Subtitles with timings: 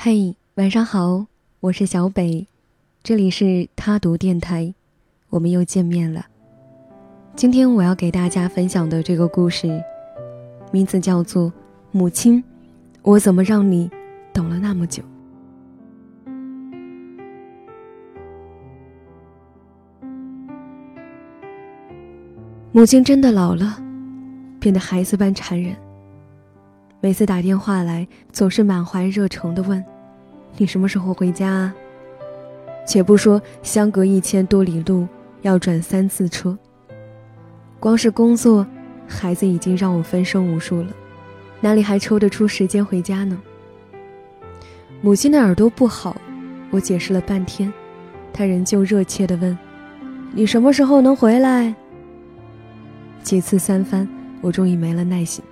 [0.00, 1.26] 嘿，晚上好，
[1.58, 2.46] 我是小北，
[3.02, 4.72] 这里是他读电台，
[5.28, 6.24] 我们又见面了。
[7.34, 9.82] 今天我要给大家分享的这个故事，
[10.70, 11.46] 名字叫做
[11.90, 12.40] 《母亲》，
[13.02, 13.90] 我怎么让你
[14.32, 15.02] 等了那么久？
[22.70, 23.82] 母亲真的老了，
[24.60, 25.74] 变得孩子般残忍。
[27.00, 29.82] 每次打电话来，总是满怀热诚地问
[30.58, 31.74] ：“你什么时候回家？”啊
[32.84, 35.06] 且不说相隔一千多里路，
[35.42, 36.56] 要转三次车。
[37.78, 38.66] 光是工作，
[39.06, 40.88] 孩子已经让我分身无数了，
[41.60, 43.38] 哪里还抽得出时间回家呢？
[45.02, 46.16] 母亲的耳朵不好，
[46.70, 47.70] 我解释了半天，
[48.32, 49.56] 她仍旧热切地问
[50.32, 51.74] ：“你什么时候能回来？”
[53.22, 54.08] 几次三番，
[54.40, 55.44] 我终于没了耐心，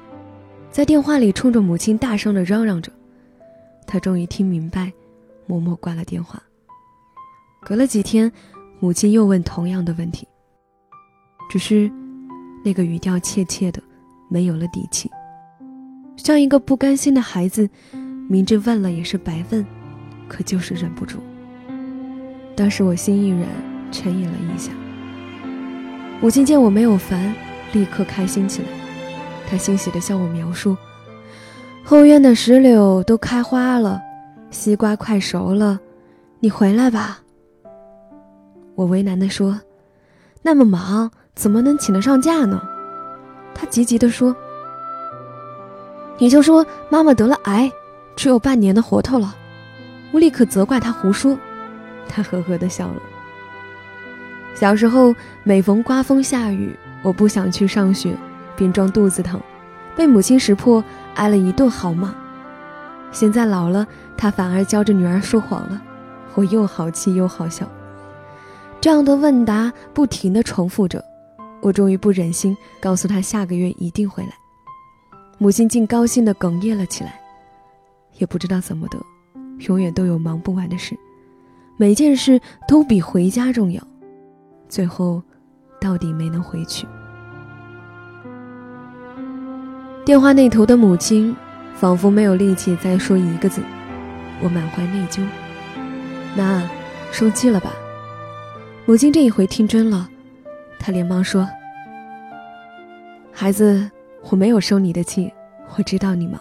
[0.76, 2.92] 在电话里冲着母亲大声的嚷嚷着。
[3.86, 4.92] 她终于听明白，
[5.46, 6.42] 默默挂了电话。
[7.62, 8.30] 隔了几天，
[8.78, 10.28] 母亲又问同样的问题，
[11.48, 11.90] 只是
[12.62, 13.82] 那个语调怯怯的，
[14.28, 15.10] 没有了底气，
[16.18, 17.66] 像一个不甘心的孩子，
[18.28, 19.64] 明知问了也是白问，
[20.28, 21.20] 可就是忍不住。
[22.54, 23.48] 当时我心一软，
[23.90, 24.72] 沉吟了一下。
[26.20, 27.34] 母亲见我没有烦。
[27.72, 28.68] 立刻开心起来，
[29.48, 30.76] 他欣喜地向我描述
[31.84, 34.00] ：“后院的石榴都开花了，
[34.50, 35.78] 西瓜快熟了，
[36.40, 37.20] 你回来吧。”
[38.74, 39.60] 我为难地说
[40.42, 42.60] ：“那么忙，怎么能请得上假呢？”
[43.54, 44.34] 他急急地说
[46.18, 47.70] ：“你就说妈妈得了癌，
[48.16, 49.34] 只有半年的活头了。”
[50.12, 51.36] 我立刻责怪他胡说，
[52.08, 53.02] 他呵呵地笑了。
[54.54, 56.74] 小时候，每逢刮风下雨。
[57.02, 58.16] 我不想去上学，
[58.56, 59.40] 便装肚子疼，
[59.94, 60.82] 被母亲识破，
[61.14, 62.14] 挨了一顿好骂。
[63.12, 63.86] 现在老了，
[64.16, 65.80] 他反而教着女儿说谎了，
[66.34, 67.66] 我又好气又好笑。
[68.80, 71.04] 这样的问答不停的重复着，
[71.60, 74.30] 我终于不忍心告诉他下个月一定回来。
[75.38, 77.20] 母亲竟高兴的哽咽了起来，
[78.18, 78.98] 也不知道怎么的，
[79.68, 80.96] 永远都有忙不完的事，
[81.76, 83.82] 每件事都比回家重要，
[84.68, 85.22] 最后。
[85.78, 86.86] 到底没能回去。
[90.06, 91.34] 电话那头的母亲
[91.74, 93.60] 仿佛没有力气再说一个字，
[94.40, 95.20] 我满怀内疚。
[96.36, 96.62] 妈，
[97.10, 97.72] 生气了吧？
[98.84, 100.08] 母亲这一回听真了，
[100.78, 101.44] 她连忙说
[103.34, 103.90] ：“孩子，
[104.30, 105.28] 我没有生你的气，
[105.76, 106.40] 我知道你忙。”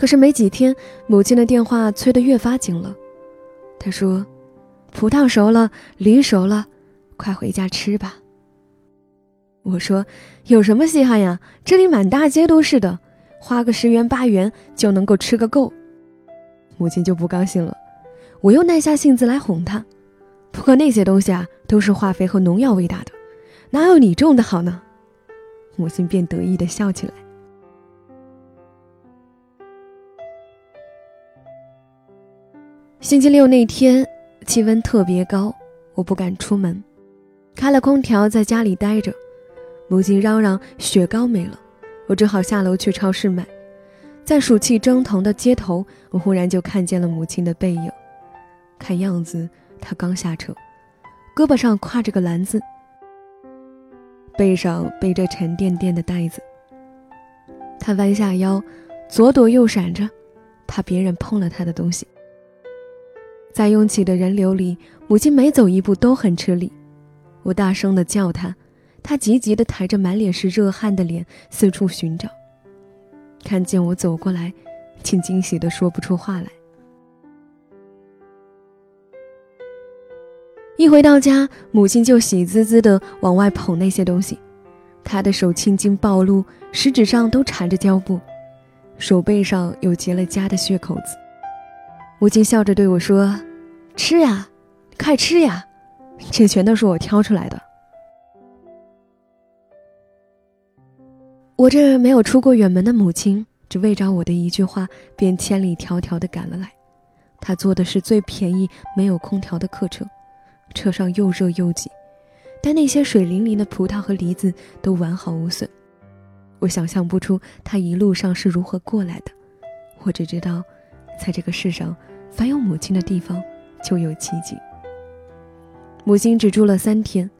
[0.00, 0.74] 可是没几天，
[1.06, 2.96] 母亲的电话催得越发紧了。
[3.78, 4.24] 她说
[4.90, 6.66] ：“葡萄熟了，梨熟了。”
[7.18, 8.14] 快回家吃吧。
[9.62, 10.04] 我说
[10.46, 11.38] ：“有什么稀罕呀？
[11.64, 12.98] 这里满大街都是的，
[13.38, 15.72] 花个十元八元就能够吃个够。”
[16.78, 17.76] 母亲就不高兴了。
[18.40, 19.84] 我又耐下性子来哄她
[20.50, 23.12] ：“不过那些东西啊，都是化肥和农药喂大的，
[23.70, 24.82] 哪有你种的好呢？”
[25.76, 27.12] 母亲便得意的笑起来。
[33.00, 34.04] 星期六那天，
[34.44, 35.54] 气温特别高，
[35.94, 36.82] 我不敢出门。
[37.54, 39.12] 开了空调，在家里待着。
[39.92, 41.60] 母亲嚷嚷雪糕没了，
[42.06, 43.46] 我只好下楼去超市买。
[44.24, 47.92] 在暑气蒸腾的街头，我忽然就看见了母亲的背影。
[48.78, 49.46] 看样子，
[49.82, 50.54] 她刚下车，
[51.36, 52.58] 胳膊上挎着个篮子，
[54.38, 56.40] 背上背着沉甸甸的袋子。
[57.78, 58.62] 她弯下腰，
[59.10, 60.08] 左躲右闪着，
[60.66, 62.06] 怕别人碰了她的东西。
[63.52, 66.72] 在拥挤的人流里，母亲每走一步都很吃力。
[67.42, 68.56] 我大声的叫她，
[69.02, 72.28] 他急急的抬着满脸是热汗的脸四处寻找。
[73.44, 74.52] 看见我走过来，
[75.02, 76.46] 竟惊喜的说不出话来。
[80.76, 84.38] 一回到家，母亲就喜滋滋的往外捧那些东西，
[85.04, 88.18] 她的手青筋暴露，食指上都缠着胶布，
[88.98, 91.16] 手背上有结了痂的血口子。
[92.18, 93.38] 母亲笑着对我说
[93.96, 94.48] ：“吃呀，
[94.98, 95.64] 快吃呀。”
[96.30, 97.60] 这全都是我挑出来的。
[101.62, 106.68] 我这没有出过远门的母亲，只为着我的一句话，便千里迢迢的赶了来。
[107.40, 110.04] 她坐的是最便宜、没有空调的客车，
[110.74, 111.88] 车上又热又挤，
[112.60, 115.70] 但那些水灵灵的葡萄和梨子都完好无损。
[116.58, 119.30] 我想象不出她一路上是如何过来的，
[120.00, 120.64] 我只知道，
[121.16, 121.94] 在这个世上，
[122.28, 123.40] 凡有母亲的地方，
[123.84, 124.56] 就有奇迹。
[126.02, 127.30] 母亲只住了三天，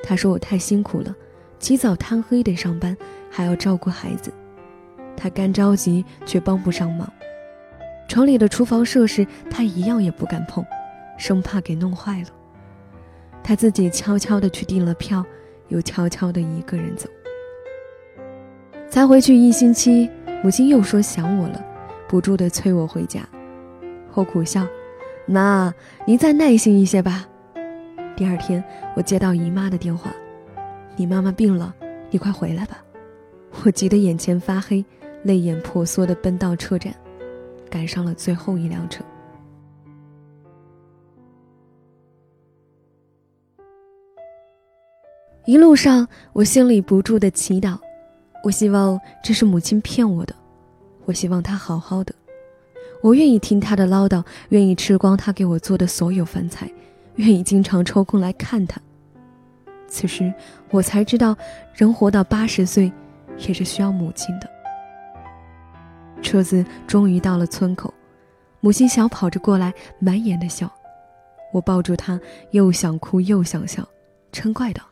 [0.00, 1.12] 她说我太辛苦了，
[1.58, 2.96] 起早贪黑得上班，
[3.36, 4.32] 还要照顾孩子，
[5.16, 7.12] 他干着急却帮不上忙。
[8.06, 10.64] 城里的厨房设施，他一样也不敢碰，
[11.18, 12.28] 生怕给弄坏了。
[13.42, 15.26] 他自己悄悄地去订了票，
[15.66, 17.08] 又悄悄地一个人走。
[18.88, 20.08] 才回去一星期，
[20.44, 21.60] 母亲又说想我了，
[22.06, 23.28] 不住地催我回家。
[24.12, 24.64] 我苦笑
[25.26, 25.74] ：“妈，
[26.06, 27.26] 您再耐心一些吧。”
[28.14, 28.62] 第二天，
[28.94, 30.12] 我接到姨妈的电话
[30.94, 31.74] ：“你妈妈病了，
[32.10, 32.78] 你快回来吧。”
[33.62, 34.84] 我急得眼前发黑，
[35.22, 36.94] 泪眼婆娑地奔到车站。
[37.70, 39.02] 赶上了最后一辆车。
[45.44, 47.76] 一路上，我心里不住的祈祷，
[48.44, 50.34] 我希望这是母亲骗我的，
[51.04, 52.14] 我希望她好好的，
[53.02, 56.70] 我愿意听她的唠叨，愿意吃光她给我做的所有饭菜，
[57.16, 58.80] 愿意经常抽空来看她。
[59.88, 60.32] 此时，
[60.70, 61.36] 我才知道，
[61.74, 62.92] 人活到八十岁，
[63.38, 64.48] 也是需要母亲的。
[66.22, 67.92] 车子终于到了村口，
[68.60, 70.72] 母亲小跑着过来，满眼的笑。
[71.52, 72.18] 我抱住她，
[72.52, 73.86] 又想哭又想笑，
[74.32, 74.82] 嗔怪道：“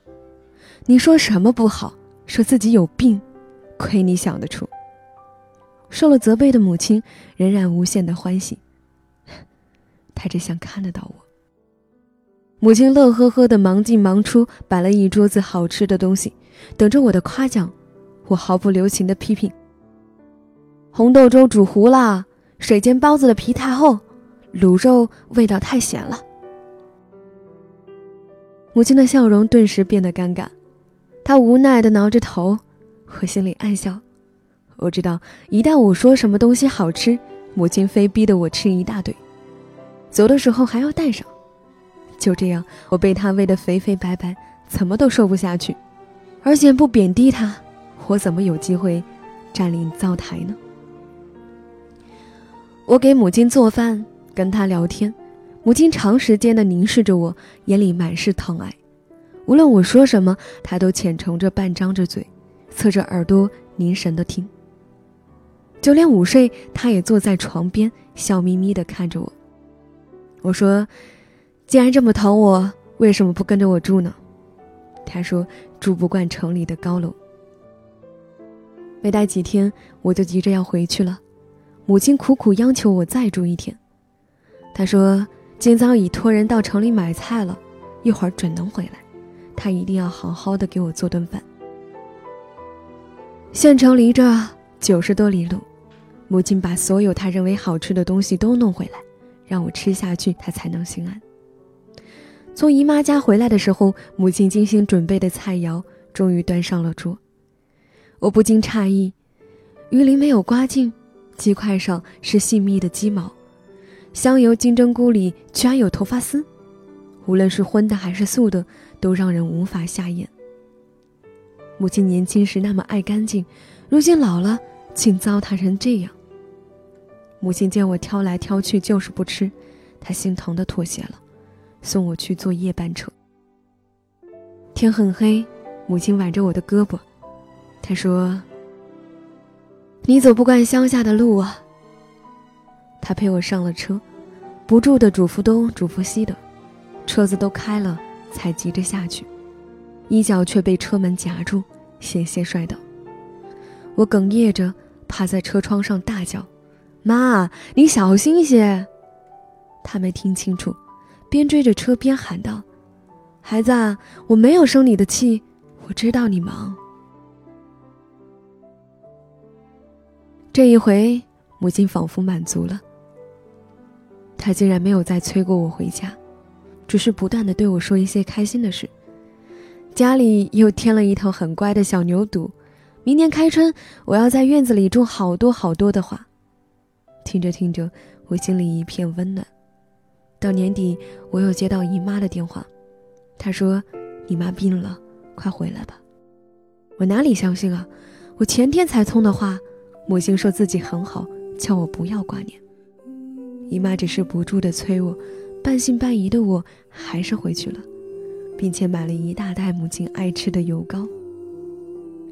[0.86, 1.92] 你说什么不好？
[2.26, 3.20] 说自己有病，
[3.78, 4.68] 亏你想得出。”
[5.90, 7.02] 受了责备的母亲
[7.36, 8.58] 仍然无限的欢喜，
[10.14, 11.14] 她只想看得到我。
[12.60, 16.32] 母亲乐呵呵的忙进忙出，摆了一桌子好吃的东西，
[16.76, 17.72] 等着我的夸奖。
[18.32, 19.52] 我毫不留情的批评。
[20.90, 22.25] 红豆粥煮糊了，
[22.58, 23.99] 水煎包子的皮太厚，
[24.55, 26.19] 卤肉味道太咸了。
[28.73, 30.46] 母亲的笑容顿时变得尴尬，
[31.23, 32.58] 她无奈地挠着头，
[33.20, 34.00] 我心里暗笑。
[34.76, 35.20] 我知道，
[35.50, 37.19] 一旦我说什么东西好吃，
[37.52, 39.14] 母亲非逼得我吃一大堆，
[40.11, 41.26] 走的时候还要带上。
[42.19, 44.34] 就这样，我被她喂得肥肥白白，
[44.67, 45.76] 怎么都瘦不下去。
[46.44, 47.55] 而且不贬低她，
[48.06, 49.02] 我怎么有机会
[49.52, 50.54] 占领灶台呢？
[52.84, 54.04] 我给母亲做饭，
[54.34, 55.12] 跟她聊天，
[55.62, 57.34] 母亲长时间的凝视着我，
[57.66, 58.75] 眼里满是疼爱。
[59.46, 62.26] 无论我说什么，她都浅盛着半张着嘴，
[62.70, 64.46] 侧着耳朵凝神的听。
[65.81, 69.32] 就连午睡，她也坐在床边，笑眯眯的看着我。
[70.43, 70.87] 我说
[71.66, 74.14] ：“既然这么疼我，为什么不跟着我住呢？”
[75.06, 75.46] 她说
[75.81, 77.14] ：“住不惯城里的高楼。”
[79.02, 79.70] 没待几天，
[80.00, 81.19] 我就急着要回去了。
[81.84, 83.76] 母亲苦苦央求我再住一天，
[84.72, 85.26] 她说
[85.58, 87.58] ：“今早已托人到城里买菜了，
[88.04, 89.00] 一会儿准能回来。
[89.56, 91.43] 她一定要好好的给我做顿饭。”
[93.52, 94.25] 县城离着
[94.78, 95.58] 九十多里路，
[96.28, 98.98] 母亲把所有她认为好吃的东西都弄回来，
[99.44, 101.20] 让我吃下去，她才能心安。
[102.55, 105.82] 从姨妈家回来的时候，母亲精心准备的菜肴
[106.12, 107.19] 终于端上了桌，
[108.22, 109.12] 我不禁诧异，
[109.90, 110.92] 鱼鳞没有刮净。
[111.36, 113.32] 鸡块上是细密的鸡毛，
[114.12, 116.44] 香油金针菇里居然有头发丝，
[117.26, 118.64] 无论是荤的还是素的，
[119.00, 120.28] 都让人无法下咽。
[121.78, 123.44] 母亲年轻时那么爱干净，
[123.88, 124.56] 如今老了
[124.94, 126.10] 竟糟蹋成这样。
[127.40, 129.50] 母亲见我挑来挑去就是不吃，
[129.98, 131.20] 她心疼的妥协了，
[131.80, 133.10] 送我去坐夜班车。
[134.74, 135.44] 天很黑，
[135.88, 136.96] 母亲挽着我的胳膊，
[137.82, 138.40] 他说。
[140.05, 141.58] 你走不惯乡下的路啊。
[143.01, 144.01] 他陪我上了车，
[144.67, 146.34] 不住的嘱咐东嘱咐西的，
[147.06, 148.01] 车子都开了，
[148.32, 149.24] 才急着下去，
[150.08, 151.62] 衣角却被车门夹住，
[152.01, 152.77] 险些摔倒。
[153.94, 154.74] 我哽咽着
[155.06, 156.44] 趴在车窗上大叫
[157.05, 158.84] ：“妈，你小心些！”
[159.84, 160.74] 他没听清楚，
[161.31, 162.60] 边追着车边喊道
[163.41, 163.96] ：“孩子，
[164.27, 165.41] 我没有生你的气，
[165.86, 166.74] 我知道你忙。”
[170.52, 171.18] 这一回，
[171.58, 172.78] 母亲仿佛满足了。
[174.36, 176.12] 她竟然没有再催过我回家，
[176.86, 178.86] 只是不断的对我说一些开心的事。
[179.94, 182.50] 家里又添了一头很乖的小牛犊，
[183.02, 183.72] 明年开春
[184.04, 186.26] 我要在院子里种好多好多的花。
[187.24, 187.90] 听着听着，
[188.26, 189.46] 我心里一片温暖。
[190.38, 190.98] 到年底，
[191.30, 192.62] 我又接到姨妈的电话，
[193.38, 193.82] 她说
[194.28, 194.98] ：“你妈病了，
[195.34, 195.98] 快回来吧。”
[196.98, 197.86] 我哪里相信啊！
[198.36, 199.58] 我前天才通的话。
[200.06, 201.26] 母亲说自己很好，
[201.58, 202.60] 叫我不要挂念。
[203.68, 205.16] 姨妈只是不住的催我，
[205.62, 207.78] 半信半疑的我还是回去了，
[208.58, 211.06] 并且买了一大袋母亲爱吃的油糕。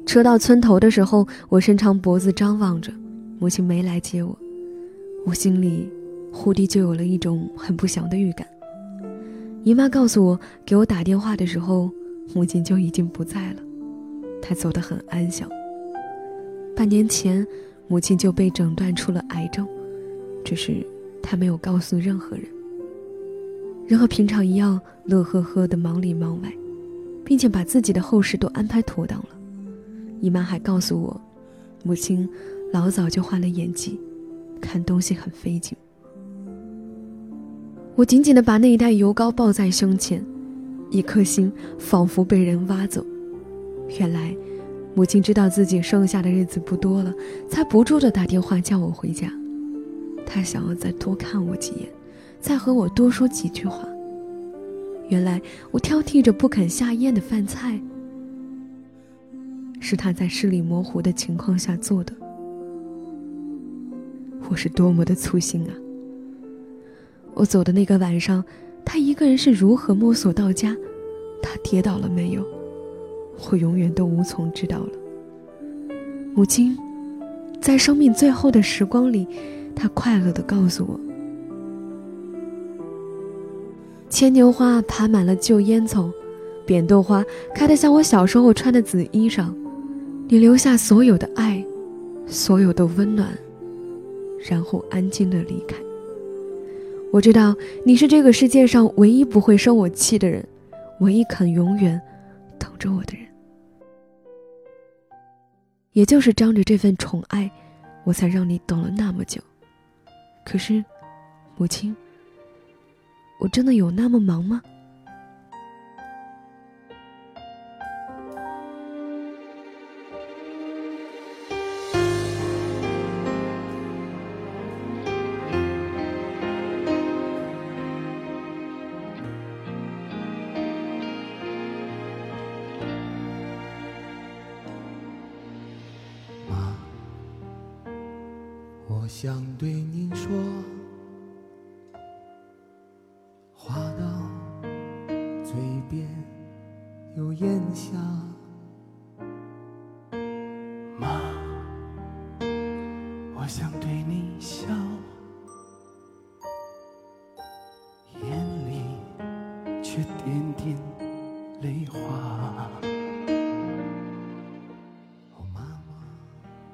[0.05, 2.91] 车到村头的时候，我伸长脖子张望着，
[3.39, 4.37] 母亲没来接我，
[5.25, 5.89] 我心里
[6.31, 8.45] 忽地就有了一种很不祥的预感。
[9.63, 11.89] 姨妈告诉我，给我打电话的时候，
[12.33, 13.61] 母亲就已经不在了，
[14.41, 15.49] 她走得很安详。
[16.75, 17.45] 半年前，
[17.87, 19.67] 母亲就被诊断出了癌症，
[20.43, 20.85] 只是
[21.21, 22.45] 她没有告诉任何人。
[23.87, 26.51] 人和平常一样，乐呵呵的忙里忙外，
[27.25, 29.29] 并且把自己的后事都安排妥当了。
[30.21, 31.21] 姨妈还告诉我，
[31.83, 32.27] 母亲
[32.71, 33.99] 老早就换了眼疾，
[34.61, 35.77] 看东西很费劲。
[37.95, 40.23] 我紧紧地把那一袋油膏抱在胸前，
[40.89, 43.05] 一颗心仿佛被人挖走。
[43.99, 44.33] 原来，
[44.93, 47.13] 母亲知道自己剩下的日子不多了，
[47.49, 49.31] 才不住地打电话叫我回家。
[50.25, 51.89] 她想要再多看我几眼，
[52.39, 53.87] 再和我多说几句话。
[55.07, 57.79] 原来，我挑剔着不肯下咽的饭菜，
[59.79, 62.13] 是她在视力模糊的情况下做的。
[64.49, 65.73] 我是多么的粗心啊！
[67.33, 68.43] 我走的那个晚上，
[68.83, 70.75] 他一个人是如何摸索到家？
[71.41, 72.45] 他跌倒了没有？
[73.49, 74.89] 我永远都无从知道了。
[76.33, 76.77] 母亲，
[77.61, 79.27] 在生命最后的时光里，
[79.75, 80.99] 她快乐地告诉我：
[84.09, 86.11] 牵牛花爬满了旧烟囱，
[86.65, 87.23] 扁豆花
[87.53, 89.53] 开得像我小时候穿的紫衣裳。
[90.27, 91.61] 你留下所有的爱，
[92.25, 93.27] 所有的温暖，
[94.39, 95.75] 然后安静地离开。
[97.11, 100.45] 我知道你是这个世界上唯一不会生我气的人，
[101.01, 102.01] 唯一肯永远
[102.81, 103.27] 着我的人。
[105.91, 107.49] 也就是仗着这份宠爱，
[108.03, 109.39] 我才让你等了那么久。
[110.43, 110.83] 可是，
[111.57, 111.95] 母亲，
[113.39, 114.59] 我真的有那么忙吗？
[139.01, 140.29] 我想对您说，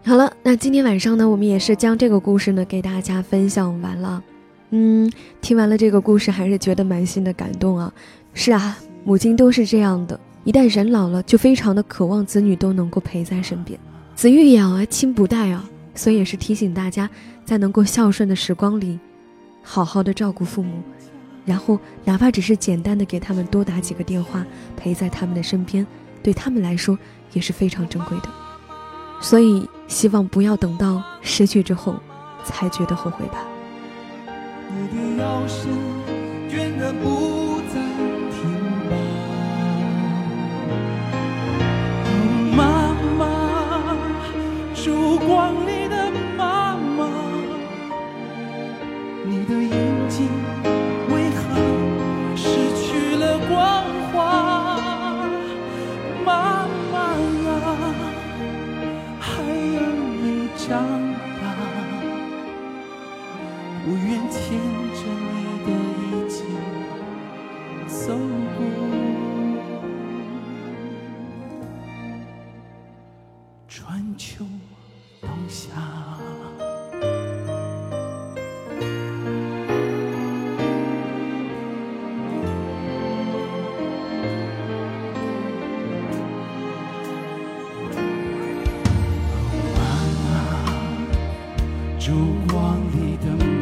[0.07, 4.23] 好了，那今天晚上呢，我们也是将这个故事呢给大家分享完了。
[4.69, 5.11] 嗯，
[5.41, 7.91] 听完了这个故事，还是觉得满心的感动啊。
[8.33, 13.77] 是啊，母亲都是这样的，一旦人老了，就非常的渴望子女都能够陪在身边。
[14.15, 17.09] 子欲养而亲不待啊，所以也是提醒大家，
[17.43, 18.97] 在能够孝顺的时光里，
[19.61, 20.81] 好好的照顾父母，
[21.43, 24.45] 然后哪怕只是简单的给他们多打几个电话，
[24.77, 25.85] 陪在他们的身边，
[26.23, 26.97] 对他们来说
[27.33, 28.29] 也是非常珍贵的。
[29.19, 31.95] 所以，希望不要等到失去之后，
[32.43, 33.39] 才觉得后悔吧。
[34.69, 35.69] 你的腰身
[36.49, 37.79] 倦得不再
[38.31, 38.37] 停
[38.89, 38.91] 摆，
[42.55, 43.21] 妈妈，
[44.75, 45.71] 烛光里
[60.67, 61.06] 已
[92.07, 92.13] 烛
[92.47, 93.56] 光里的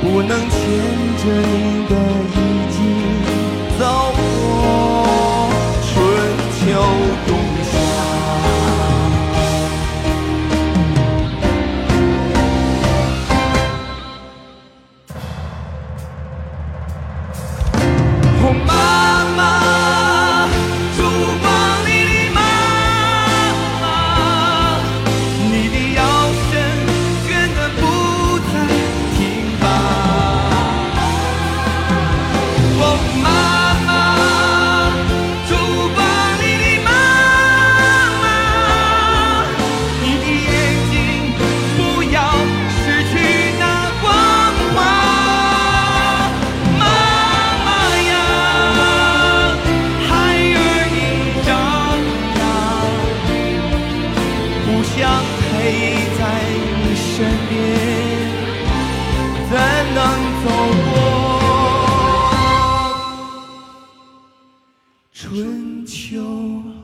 [0.00, 0.58] 不能牵
[1.18, 1.94] 着你的
[2.34, 2.49] 衣
[65.30, 66.79] 春秋。